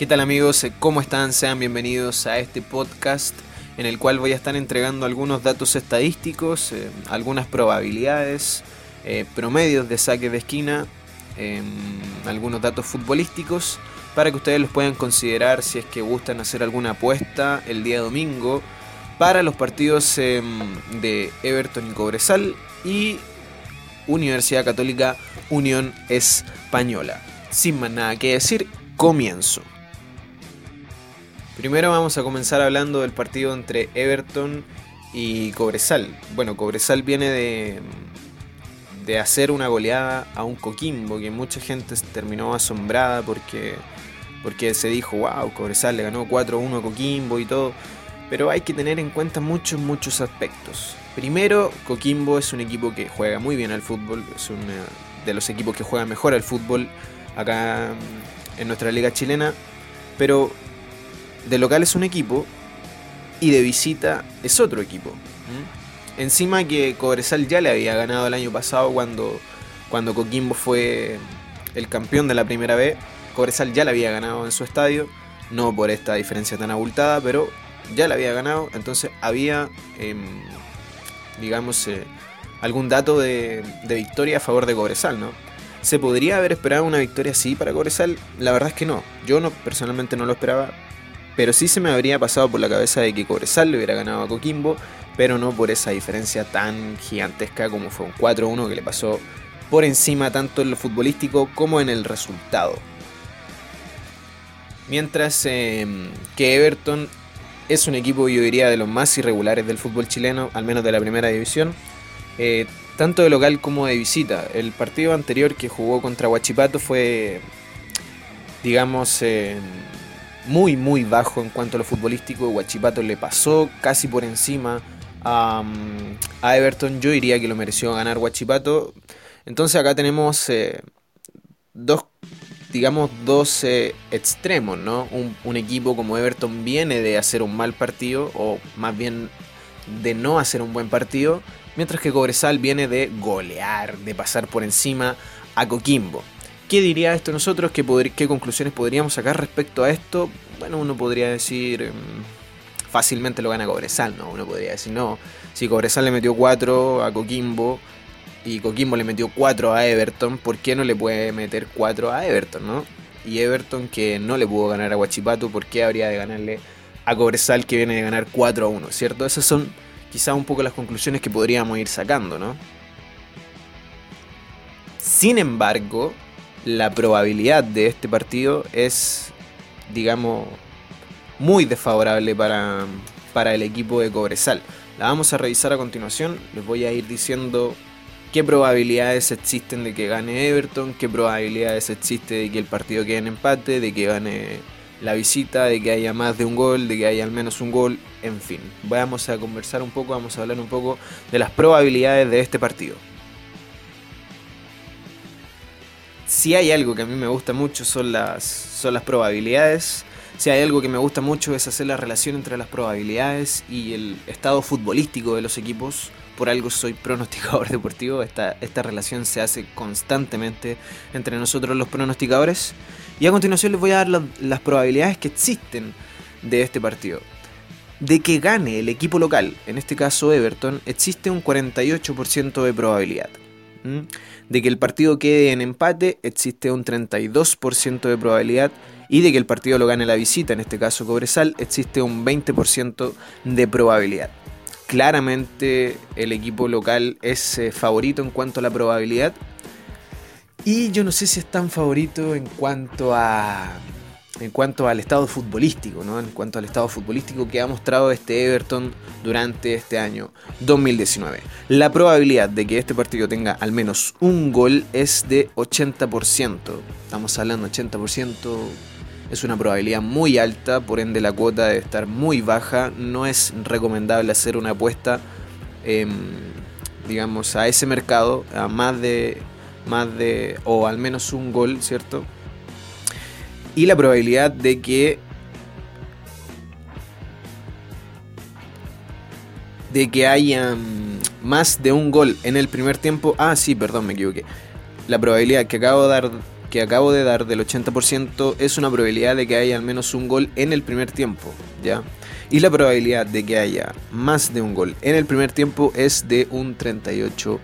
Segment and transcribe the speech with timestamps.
[0.00, 0.66] ¿Qué tal amigos?
[0.78, 1.34] ¿Cómo están?
[1.34, 3.34] Sean bienvenidos a este podcast
[3.76, 8.64] en el cual voy a estar entregando algunos datos estadísticos, eh, algunas probabilidades,
[9.04, 10.86] eh, promedios de saque de esquina,
[11.36, 11.66] em,
[12.24, 13.78] algunos datos futbolísticos
[14.14, 18.00] para que ustedes los puedan considerar si es que gustan hacer alguna apuesta el día
[18.00, 18.62] domingo
[19.18, 20.60] para los partidos em,
[21.02, 22.54] de Everton y Cobresal
[22.86, 23.18] y
[24.06, 25.18] Universidad Católica
[25.50, 27.20] Unión Española.
[27.50, 29.60] Sin más nada que decir, comienzo.
[31.56, 34.64] Primero vamos a comenzar hablando del partido entre Everton
[35.12, 36.16] y Cobresal.
[36.34, 37.80] Bueno, Cobresal viene de,
[39.04, 43.74] de hacer una goleada a un Coquimbo que mucha gente terminó asombrada porque,
[44.42, 47.72] porque se dijo, wow, Cobresal le ganó 4-1 a Coquimbo y todo.
[48.30, 50.94] Pero hay que tener en cuenta muchos, muchos aspectos.
[51.16, 54.60] Primero, Coquimbo es un equipo que juega muy bien al fútbol, es uno
[55.26, 56.88] de los equipos que juega mejor al fútbol
[57.36, 57.88] acá
[58.56, 59.52] en nuestra liga chilena.
[60.16, 60.52] Pero
[61.46, 62.46] de local es un equipo
[63.40, 65.12] y de visita es otro equipo.
[66.18, 69.40] Encima que Cobresal ya le había ganado el año pasado cuando,
[69.88, 71.18] cuando Coquimbo fue
[71.74, 72.98] el campeón de la primera vez.
[73.34, 75.08] Cobresal ya le había ganado en su estadio,
[75.50, 77.48] no por esta diferencia tan abultada, pero
[77.94, 78.68] ya le había ganado.
[78.74, 80.42] Entonces había, em,
[81.40, 82.04] digamos, eh,
[82.60, 85.30] algún dato de, de, victoria a favor de Cobresal, ¿no?
[85.80, 88.18] ¿Se podría haber esperado una victoria así para Cobresal?
[88.38, 89.02] La verdad es que no.
[89.26, 90.74] Yo no, personalmente no lo esperaba
[91.40, 94.22] pero sí se me habría pasado por la cabeza de que Cobresal le hubiera ganado
[94.22, 94.76] a Coquimbo,
[95.16, 99.18] pero no por esa diferencia tan gigantesca como fue un 4-1 que le pasó
[99.70, 102.74] por encima tanto en lo futbolístico como en el resultado.
[104.88, 107.08] Mientras em, que Everton
[107.70, 110.92] es un equipo, yo diría, de los más irregulares del fútbol chileno, al menos de
[110.92, 111.72] la primera división,
[112.36, 112.66] eh,
[112.98, 114.46] tanto de local como de visita.
[114.52, 117.40] El partido anterior que jugó contra Huachipato fue,
[118.62, 119.22] digamos,
[120.46, 122.48] muy, muy bajo en cuanto a lo futbolístico.
[122.48, 124.80] Guachipato le pasó casi por encima
[125.24, 125.62] a,
[126.42, 127.00] Everton.
[127.00, 128.94] Yo diría que lo mereció ganar Guachipato.
[129.46, 130.80] Entonces acá tenemos eh,
[131.74, 132.04] dos,
[132.72, 135.08] digamos, dos eh, extremos, ¿no?
[135.10, 139.30] Un, un, equipo como Everton viene de hacer un mal partido, o más bien
[140.02, 141.42] de no hacer un buen partido,
[141.76, 145.16] mientras que Cobresal viene de golear, de pasar por encima
[145.54, 146.22] a Coquimbo.
[146.70, 147.72] ¿Qué diría esto nosotros?
[147.72, 150.30] ¿Qué, ¿Qué, conclusiones podríamos sacar respecto a esto?
[150.60, 154.30] Bueno, uno podría decir mm, fácilmente lo gana Cobresal, ¿no?
[154.30, 155.18] Uno podría decir, no,
[155.52, 157.80] si Cobresal le metió 4 a Coquimbo
[158.44, 162.24] y Coquimbo le metió 4 a Everton, ¿por qué no le puede meter 4 a
[162.24, 162.84] Everton, no?
[163.24, 166.60] Y Everton que no le pudo ganar a Huachipato, ¿por qué habría de ganarle
[167.04, 169.26] a Cobresal que viene de ganar 4 a 1, ¿cierto?
[169.26, 169.72] Esas son
[170.12, 172.54] quizás un poco las conclusiones que podríamos ir sacando, ¿no?
[174.98, 176.14] Sin embargo,
[176.64, 179.32] la probabilidad de este partido es,
[179.94, 180.46] digamos,
[181.38, 182.86] muy desfavorable para,
[183.32, 184.60] para el equipo de Cobresal.
[184.98, 186.38] La vamos a revisar a continuación.
[186.54, 187.74] Les voy a ir diciendo
[188.32, 193.18] qué probabilidades existen de que gane Everton, qué probabilidades existe de que el partido quede
[193.18, 194.58] en empate, de que gane
[195.00, 197.70] la visita, de que haya más de un gol, de que haya al menos un
[197.70, 198.60] gol, en fin.
[198.82, 200.98] Vamos a conversar un poco, vamos a hablar un poco
[201.32, 202.96] de las probabilidades de este partido.
[206.30, 210.04] Si hay algo que a mí me gusta mucho son las, son las probabilidades.
[210.38, 213.94] Si hay algo que me gusta mucho es hacer la relación entre las probabilidades y
[213.94, 216.12] el estado futbolístico de los equipos.
[216.38, 218.22] Por algo soy pronosticador deportivo.
[218.22, 220.76] Esta, esta relación se hace constantemente
[221.14, 222.74] entre nosotros los pronosticadores.
[223.18, 225.94] Y a continuación les voy a dar las probabilidades que existen
[226.42, 227.20] de este partido.
[227.98, 233.30] De que gane el equipo local, en este caso Everton, existe un 48% de probabilidad.
[234.48, 238.70] De que el partido quede en empate existe un 32% de probabilidad.
[239.08, 242.24] Y de que el partido lo gane la visita, en este caso Cobresal, existe un
[242.24, 244.30] 20% de probabilidad.
[244.86, 249.34] Claramente el equipo local es eh, favorito en cuanto a la probabilidad.
[250.64, 253.72] Y yo no sé si es tan favorito en cuanto a
[254.40, 256.18] en cuanto al estado futbolístico, ¿no?
[256.18, 258.92] En cuanto al estado futbolístico que ha mostrado este Everton
[259.22, 261.40] durante este año 2019.
[261.68, 266.56] La probabilidad de que este partido tenga al menos un gol es de 80%.
[267.04, 268.56] Estamos hablando de 80%.
[269.30, 272.90] Es una probabilidad muy alta, por ende la cuota debe estar muy baja.
[272.96, 275.20] No es recomendable hacer una apuesta,
[275.84, 276.10] em,
[277.06, 279.40] digamos, a ese mercado, a más de,
[279.86, 282.24] más de, o al menos un gol, ¿cierto?
[283.74, 285.18] Y la probabilidad de que
[289.92, 290.76] de que haya
[291.42, 293.34] más de un gol en el primer tiempo.
[293.38, 294.44] Ah, sí, perdón, me equivoqué.
[295.08, 296.30] La probabilidad que acabo de dar
[296.70, 300.28] que acabo de dar del 80% es una probabilidad de que haya al menos un
[300.28, 301.52] gol en el primer tiempo,
[301.82, 302.02] ¿ya?
[302.48, 306.28] Y la probabilidad de que haya más de un gol en el primer tiempo es
[306.28, 307.58] de un 38%.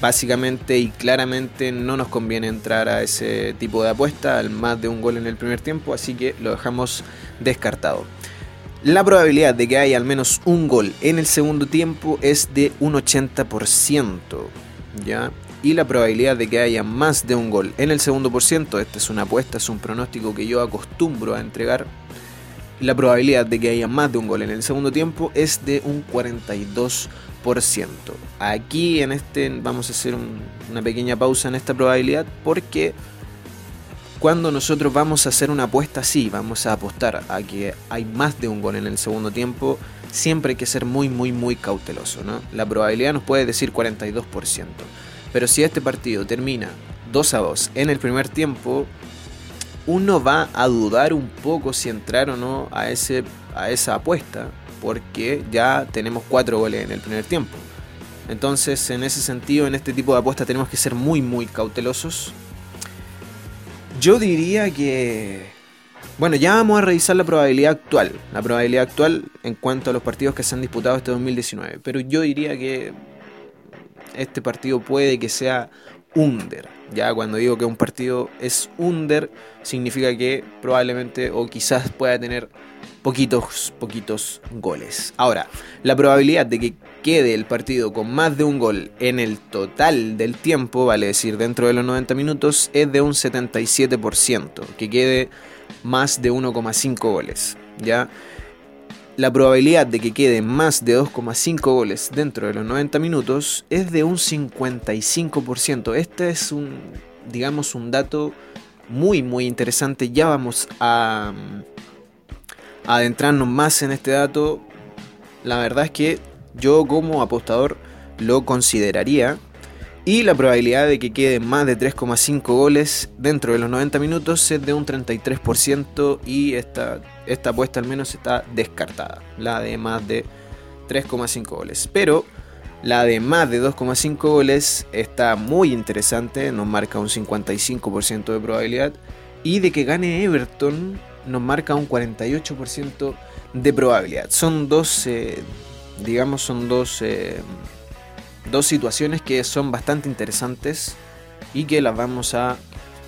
[0.00, 4.88] Básicamente y claramente no nos conviene entrar a ese tipo de apuesta al más de
[4.88, 7.02] un gol en el primer tiempo, así que lo dejamos
[7.40, 8.04] descartado.
[8.84, 12.72] La probabilidad de que haya al menos un gol en el segundo tiempo es de
[12.78, 14.20] un 80%,
[15.04, 15.32] ¿ya?
[15.62, 18.78] Y la probabilidad de que haya más de un gol en el segundo por ciento,
[18.78, 21.86] esta es una apuesta, es un pronóstico que yo acostumbro a entregar,
[22.80, 25.82] la probabilidad de que haya más de un gol en el segundo tiempo es de
[25.84, 27.08] un 42%.
[28.38, 30.14] Aquí en este vamos a hacer
[30.70, 32.92] una pequeña pausa en esta probabilidad porque
[34.18, 38.40] cuando nosotros vamos a hacer una apuesta así, vamos a apostar a que hay más
[38.40, 39.78] de un gol en el segundo tiempo,
[40.10, 42.24] siempre hay que ser muy, muy, muy cauteloso.
[42.24, 42.40] ¿no?
[42.52, 44.64] La probabilidad nos puede decir 42%.
[45.32, 46.70] Pero si este partido termina
[47.12, 48.86] 2 a 2 en el primer tiempo,
[49.86, 53.24] uno va a dudar un poco si entrar o no a, ese,
[53.54, 54.48] a esa apuesta,
[54.80, 57.56] porque ya tenemos 4 goles en el primer tiempo.
[58.28, 62.32] Entonces, en ese sentido, en este tipo de apuestas tenemos que ser muy, muy cautelosos
[64.00, 65.46] yo diría que...
[66.18, 68.12] Bueno, ya vamos a revisar la probabilidad actual.
[68.32, 71.80] La probabilidad actual en cuanto a los partidos que se han disputado este 2019.
[71.82, 72.92] Pero yo diría que
[74.14, 75.70] este partido puede que sea
[76.14, 76.68] under.
[76.94, 79.30] Ya cuando digo que un partido es under,
[79.62, 82.48] significa que probablemente o quizás pueda tener
[83.02, 85.12] poquitos, poquitos goles.
[85.16, 85.48] Ahora,
[85.82, 90.16] la probabilidad de que quede el partido con más de un gol en el total
[90.16, 95.28] del tiempo, vale decir dentro de los 90 minutos, es de un 77%, que quede
[95.82, 97.56] más de 1,5 goles.
[97.78, 98.08] ¿ya?
[99.16, 103.90] La probabilidad de que quede más de 2,5 goles dentro de los 90 minutos es
[103.90, 105.94] de un 55%.
[105.96, 106.78] Este es un,
[107.32, 108.34] digamos, un dato
[108.90, 110.10] muy, muy interesante.
[110.10, 111.32] Ya vamos a,
[112.86, 114.60] a adentrarnos más en este dato.
[115.44, 116.18] La verdad es que
[116.52, 117.78] yo como apostador
[118.18, 119.38] lo consideraría.
[120.08, 124.48] Y la probabilidad de que quede más de 3,5 goles dentro de los 90 minutos
[124.52, 129.20] es de un 33% y esta, esta apuesta al menos está descartada.
[129.36, 130.24] La de más de
[130.88, 131.90] 3,5 goles.
[131.92, 132.24] Pero
[132.84, 138.92] la de más de 2,5 goles está muy interesante, nos marca un 55% de probabilidad.
[139.42, 143.12] Y de que gane Everton nos marca un 48%
[143.54, 144.30] de probabilidad.
[144.30, 145.42] Son dos, eh,
[146.04, 147.40] digamos, son dos, eh,
[148.50, 150.96] dos situaciones que son bastante interesantes
[151.54, 152.56] y que las vamos a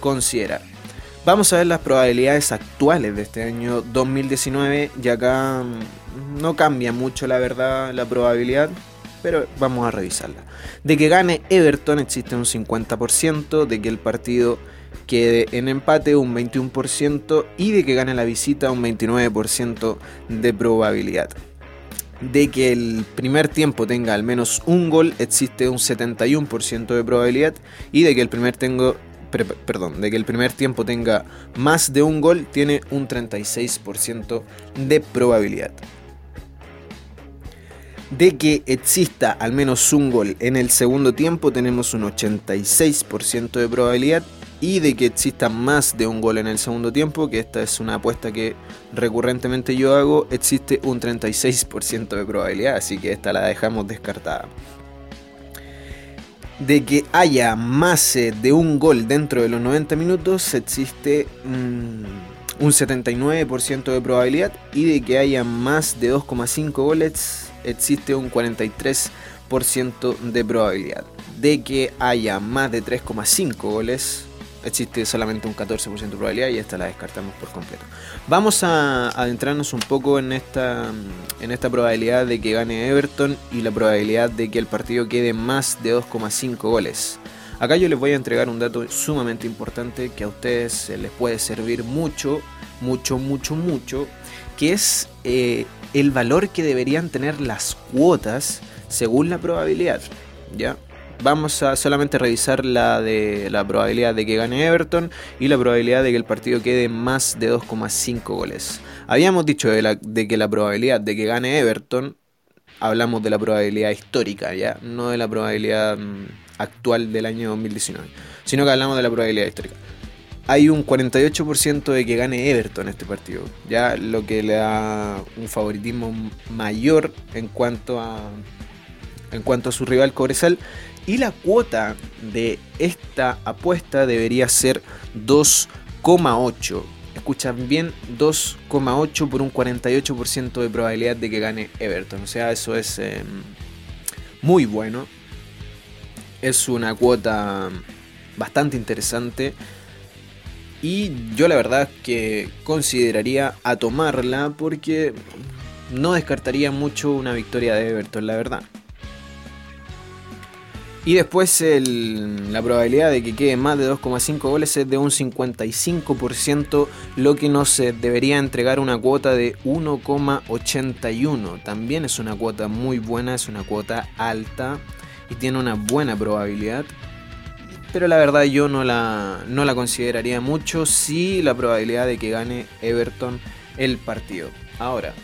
[0.00, 0.62] considerar.
[1.24, 6.92] Vamos a ver las probabilidades actuales de este año 2019 y acá mm, no cambia
[6.92, 8.70] mucho la verdad la probabilidad,
[9.22, 10.42] pero vamos a revisarla.
[10.84, 14.58] De que gane Everton existe un 50%, de que el partido
[15.06, 19.98] quede en empate un 21% y de que gane la visita un 29%
[20.28, 21.28] de probabilidad
[22.20, 27.54] de que el primer tiempo tenga al menos un gol existe un 71% de probabilidad
[27.92, 28.96] y de que el primer tengo,
[29.66, 31.24] perdón, de que el primer tiempo tenga
[31.56, 34.42] más de un gol tiene un 36%
[34.86, 35.72] de probabilidad.
[38.10, 43.68] De que exista al menos un gol en el segundo tiempo tenemos un 86% de
[43.68, 44.24] probabilidad
[44.60, 47.78] y de que exista más de un gol en el segundo tiempo, que esta es
[47.78, 48.56] una apuesta que
[48.92, 54.48] recurrentemente yo hago, existe un 36% de probabilidad, así que esta la dejamos descartada.
[56.58, 62.64] De que haya más eh, de un gol dentro de los 90 minutos, existe mm,
[62.64, 70.18] un 79% de probabilidad y de que haya más de 2,5 goles, existe un 43%
[70.18, 71.04] de probabilidad.
[71.40, 74.27] De que haya más de 3,5 goles,
[74.64, 77.84] existe solamente un 14% de probabilidad y esta la descartamos por completo.
[78.26, 80.90] Vamos a adentrarnos un poco en esta,
[81.40, 85.32] en esta probabilidad de que gane Everton y la probabilidad de que el partido quede
[85.32, 87.18] más de 2,5 goles.
[87.60, 91.38] Acá yo les voy a entregar un dato sumamente importante que a ustedes les puede
[91.38, 92.40] servir mucho,
[92.80, 94.06] mucho, mucho, mucho,
[94.56, 100.00] que es eh, el valor que deberían tener las cuotas según la probabilidad.
[100.56, 100.76] ¿Ya?
[101.22, 105.10] Vamos a solamente revisar la de la probabilidad de que gane Everton
[105.40, 108.80] y la probabilidad de que el partido quede más de 2,5 goles.
[109.06, 112.16] Habíamos dicho de, que la probabilidad de que gane Everton,
[112.80, 116.26] hablamos de la probabilidad histórica, ya, no de la probabilidad mm,
[116.58, 118.08] actual del año 2019,
[118.44, 119.74] sino que hablamos de la probabilidad histórica.
[120.46, 125.46] Hay un 48% de que gane Everton este partido, ya lo que le da un
[125.46, 126.14] favoritismo
[126.50, 128.18] mayor en cuanto a
[129.30, 130.58] en cuanto a su rival Cobresal
[131.08, 131.96] Y la cuota
[132.34, 134.82] de esta apuesta debería ser
[135.26, 136.82] 2,8.
[137.14, 142.24] Escuchan bien, 2,8 por un 48% de probabilidad de que gane Everton.
[142.24, 143.24] O sea, eso es em,
[144.42, 145.06] muy bueno.
[146.42, 147.70] Es una cuota
[148.36, 149.54] bastante interesante.
[150.82, 155.14] Y yo la verdad que consideraría a tomarla porque
[155.90, 158.62] no descartaría mucho una victoria de Everton, la verdad.
[161.08, 166.86] Y después la probabilidad de que quede más de 2,5 goles es de un 55%,
[167.16, 171.62] lo que nos debería entregar una cuota de 1,81.
[171.62, 174.80] También es una cuota muy buena, es una cuota alta
[175.30, 176.84] y tiene una buena probabilidad.
[177.90, 182.28] Pero la verdad yo no la, no la consideraría mucho si la probabilidad de que
[182.28, 183.40] gane Everton
[183.78, 184.50] el partido.
[184.78, 185.14] Ahora,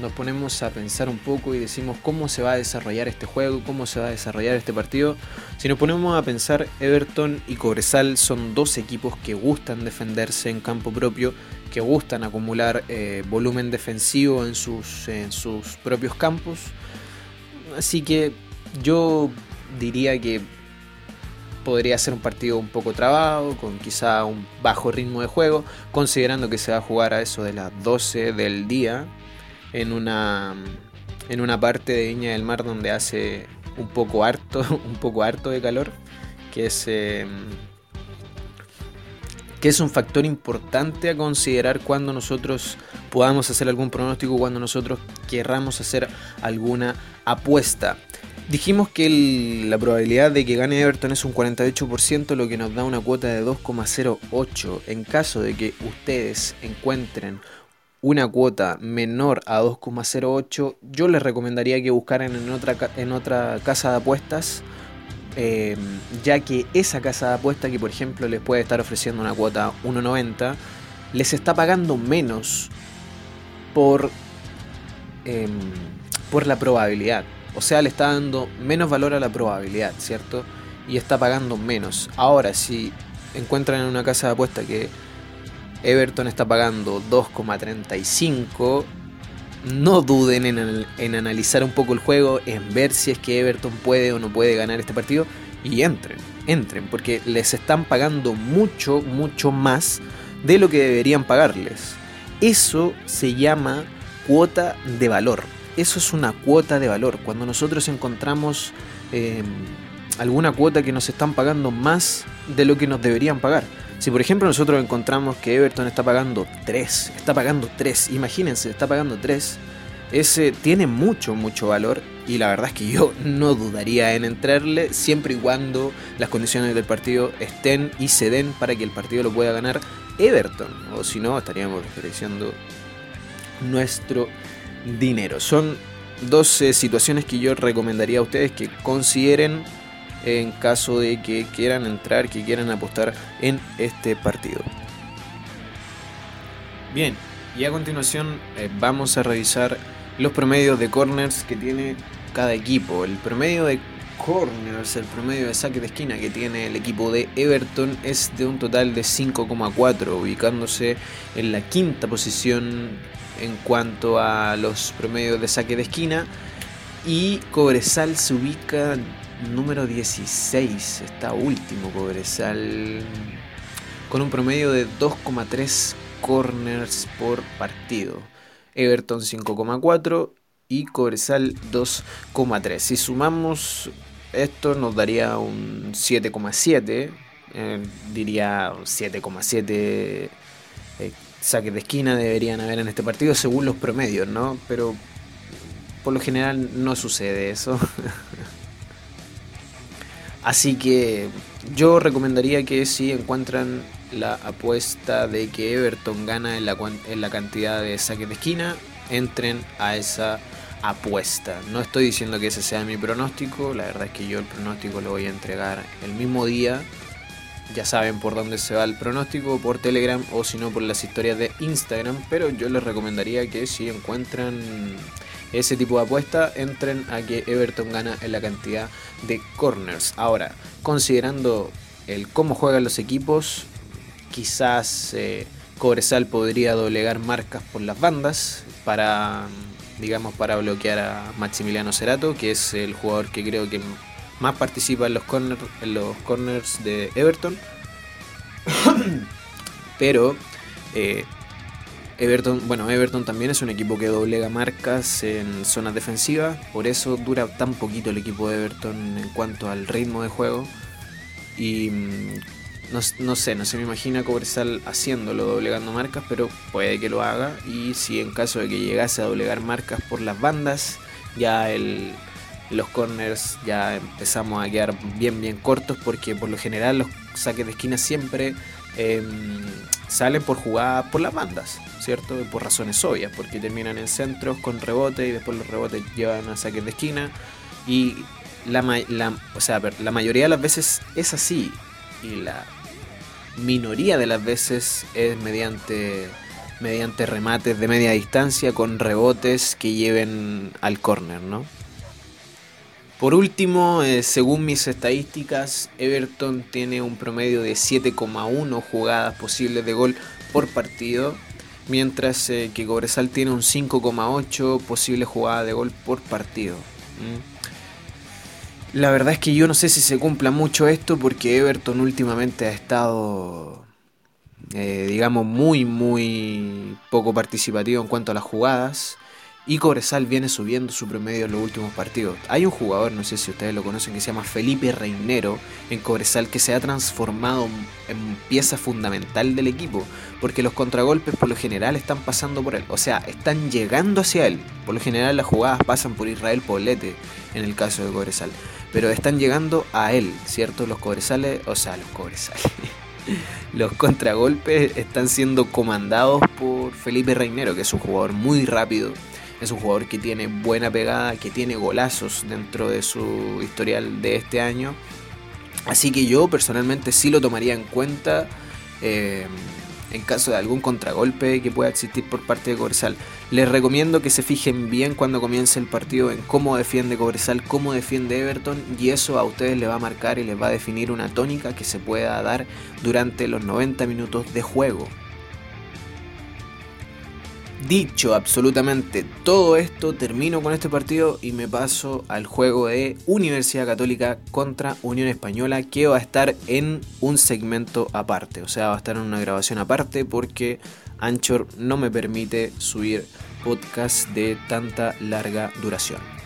[0.00, 3.62] nos ponemos a pensar un poco y decimos cómo se va a desarrollar este juego,
[3.64, 5.16] cómo se va a desarrollar este partido.
[5.56, 10.60] Si nos ponemos a pensar, Everton y Cobresal son dos equipos que gustan defenderse en
[10.60, 11.34] campo propio,
[11.72, 16.58] que gustan acumular eh, volumen defensivo en sus, en sus propios campos.
[17.76, 18.32] Así que
[18.82, 19.30] yo
[19.78, 20.40] diría que
[21.64, 26.48] podría ser un partido un poco trabado, con quizá un bajo ritmo de juego, considerando
[26.48, 29.06] que se va a jugar a eso de las 12 del día,
[29.72, 30.54] en una,
[31.28, 33.46] en una parte de Viña del Mar donde hace
[33.76, 35.90] un poco harto, un poco harto de calor,
[36.52, 37.46] que es, em,
[39.60, 42.76] que es un factor importante a considerar cuando nosotros
[43.10, 44.98] podamos hacer algún pronóstico, cuando nosotros
[45.28, 46.08] querramos hacer
[46.42, 46.94] alguna
[47.24, 47.96] apuesta.
[48.48, 52.82] Dijimos que la probabilidad de que gane Everton es un 48%, lo que nos da
[52.82, 54.80] una cuota de 2,08.
[54.86, 57.40] En caso de que ustedes encuentren
[58.00, 63.90] una cuota menor a 2,08, yo les recomendaría que buscaran en otra, en otra casa
[63.90, 64.62] de apuestas,
[65.36, 65.78] em,
[66.22, 69.72] ya que esa casa de apuestas que por ejemplo les puede estar ofreciendo una cuota
[69.84, 70.56] 1,90,
[71.12, 72.70] les está pagando menos
[73.74, 74.10] por,
[75.24, 75.50] em,
[76.30, 77.24] por la probabilidad.
[77.54, 80.44] O sea, le está dando menos valor a la probabilidad, ¿cierto?
[80.86, 82.10] Y está pagando menos.
[82.16, 82.92] Ahora, si
[83.34, 84.88] encuentran en una casa de apuestas que
[85.82, 88.84] Everton está pagando 2,35.
[89.64, 90.46] No duden
[90.98, 94.32] en, analizar un poco el juego, en ver si es que Everton puede o no
[94.32, 95.26] puede ganar este partido.
[95.64, 100.00] Y entren, entren, porque les están pagando mucho, mucho más
[100.44, 101.94] de lo que deberían pagarles.
[102.40, 103.84] Eso se llama
[104.26, 105.42] cuota de valor.
[105.76, 107.18] Eso es una cuota de valor.
[107.24, 108.72] Cuando nosotros encontramos
[109.12, 109.42] eh,
[110.18, 112.24] alguna cuota que nos están pagando más
[112.56, 113.64] de lo que nos deberían pagar.
[113.98, 118.86] Si por ejemplo nosotros encontramos que Everton está pagando 3, está pagando 3, imagínense, está
[118.86, 119.58] pagando 3,
[120.12, 124.92] ese tiene mucho, mucho valor y la verdad es que yo no dudaría en entrarle
[124.92, 129.22] siempre y cuando las condiciones del partido estén y se den para que el partido
[129.22, 129.80] lo pueda ganar
[130.18, 132.52] Everton, o si no estaríamos desperdiciando
[133.70, 134.28] nuestro
[134.98, 135.40] dinero.
[135.40, 135.76] Son
[136.22, 139.62] 12 situaciones que yo recomendaría a ustedes que consideren
[140.24, 144.60] en caso de que quieran entrar, que quieran apostar en este partido.
[146.94, 147.14] Bien,
[147.56, 149.76] y a continuación eh, vamos a revisar
[150.18, 151.96] los promedios de corners que tiene
[152.32, 153.04] cada equipo.
[153.04, 153.78] El promedio de
[154.16, 158.46] corners, el promedio de saque de esquina que tiene el equipo de Everton es de
[158.46, 160.96] un total de 5,4, ubicándose
[161.36, 162.90] en la quinta posición
[163.40, 166.26] en cuanto a los promedios de saque de esquina.
[167.06, 168.96] Y Cobresal se ubica
[169.54, 173.00] número 16 está último Cobresal
[174.08, 178.20] con un promedio de 2,3 corners por partido.
[178.74, 180.32] Everton 5,4
[180.68, 182.78] y Cobresal 2,3.
[182.78, 183.90] Si sumamos
[184.32, 187.10] esto nos daría un 7,7.
[187.54, 194.28] Eh, diría 7,7 eh, saques de esquina deberían haber en este partido según los promedios,
[194.28, 194.58] ¿no?
[194.68, 194.94] Pero
[196.04, 197.78] por lo general no sucede eso.
[200.48, 201.28] Así que
[201.76, 207.98] yo recomendaría que si encuentran la apuesta de que Everton gana en la, cantidad de
[207.98, 208.74] saques de esquina,
[209.10, 210.40] entren a esa
[210.80, 211.60] apuesta.
[211.70, 215.02] No estoy diciendo que ese sea mi pronóstico, la verdad es que yo el pronóstico
[215.02, 216.80] lo voy a entregar el mismo día.
[217.74, 221.04] Ya saben por dónde se va el pronóstico, por Telegram o si no por las
[221.04, 224.62] historias de Instagram, pero yo les recomendaría que si encuentran
[225.52, 228.88] ese tipo de apuesta, entren a que Everton gana en la cantidad
[229.26, 230.14] de corners.
[230.16, 230.52] Ahora,
[230.82, 231.70] considerando
[232.06, 233.64] el cómo juegan los equipos,
[234.30, 235.46] quizás eh,
[235.78, 239.46] Cobresal podría doblegar marcas por las bandas para,
[240.00, 243.80] digamos, para bloquear a Maximiliano Cerato, que es el jugador que creo que
[244.40, 247.56] más participa en los, corner, en los corners de Everton.
[249.98, 250.36] Pero
[250.94, 251.24] eh,
[252.18, 257.16] Everton, bueno, Everton también es un equipo que doblega marcas en zonas defensivas, por eso
[257.16, 260.66] dura tan poquito el equipo de Everton en cuanto al ritmo de juego.
[261.56, 262.40] Y mm,
[262.92, 267.56] no, sé, no se me imagina Cobresal haciéndolo, doblegando marcas, pero puede que lo haga.
[267.68, 270.98] Y si en caso de que llegase a doblegar marcas por las bandas,
[271.36, 272.12] ya el,
[272.70, 277.64] los corners ya empezamos a quedar bien, bien cortos, porque por lo general los saques
[277.64, 278.54] de esquina siempre
[278.96, 279.62] em,
[280.08, 282.34] salen por jugadas por las bandas, ¿cierto?
[282.50, 286.56] Por razones obvias, porque terminan en centros con rebote y después los rebotes llevan a
[286.56, 287.30] saques de esquina.
[287.86, 288.16] Y
[288.66, 291.72] la, o sea, la mayoría de las veces es así.
[292.22, 292.64] Y la
[293.56, 296.28] minoría de las veces es mediante,
[296.80, 301.64] mediante remates de media distancia con rebotes que lleven al córner, ¿no?
[303.20, 309.92] Por último, eh, según mis estadísticas, Everton tiene un promedio de 7,1 jugadas posibles de
[309.92, 310.16] gol
[310.52, 311.34] por partido,
[311.88, 316.76] mientras eh, que Cobresal tiene un 5,8 posibles jugadas de gol por partido.
[318.92, 322.66] La verdad es que yo no sé si se cumpla mucho esto porque Everton últimamente
[322.66, 323.84] ha estado,
[324.74, 329.16] eh, digamos, muy, muy poco participativo en cuanto a las jugadas.
[329.70, 332.38] Y Cobresal viene subiendo su promedio en los últimos partidos.
[332.48, 335.58] Hay un jugador, no sé si ustedes lo conocen, que se llama Felipe Reinero
[335.90, 337.68] en Cobresal que se ha transformado
[338.08, 340.06] en pieza fundamental del equipo.
[340.40, 342.84] Porque los contragolpes por lo general están pasando por él.
[342.88, 344.58] O sea, están llegando hacia él.
[344.86, 347.14] Por lo general las jugadas pasan por Israel Poblete
[347.52, 348.48] en el caso de Cobresal.
[348.90, 350.86] Pero están llegando a él, ¿cierto?
[350.86, 352.62] Los Cobresales, o sea, los Cobresales.
[353.74, 359.12] los contragolpes están siendo comandados por Felipe Reinero, que es un jugador muy rápido
[359.60, 364.36] es un jugador que tiene buena pegada, que tiene golazos dentro de su historial de
[364.36, 364.94] este año.
[365.86, 368.48] Así que yo personalmente sí lo tomaría en cuenta
[369.00, 369.46] eh,
[370.12, 373.16] en caso de algún contragolpe que pueda existir por parte de Cobresal.
[373.50, 377.92] Les recomiendo que se fijen bien cuando comience el partido en cómo defiende Cobresal, cómo
[377.92, 381.10] defiende Everton y eso a ustedes les va a marcar y les va a definir
[381.10, 382.66] una tónica que se pueda dar
[383.02, 385.08] durante los 90 minutos de juego.
[387.86, 393.86] Dicho absolutamente todo esto, termino con este partido y me paso al juego de Universidad
[393.86, 398.94] Católica contra Unión Española que va a estar en un segmento aparte, o sea, va
[398.94, 400.80] a estar en una grabación aparte porque
[401.18, 403.24] Anchor no me permite subir
[403.64, 406.37] podcast de tanta larga duración.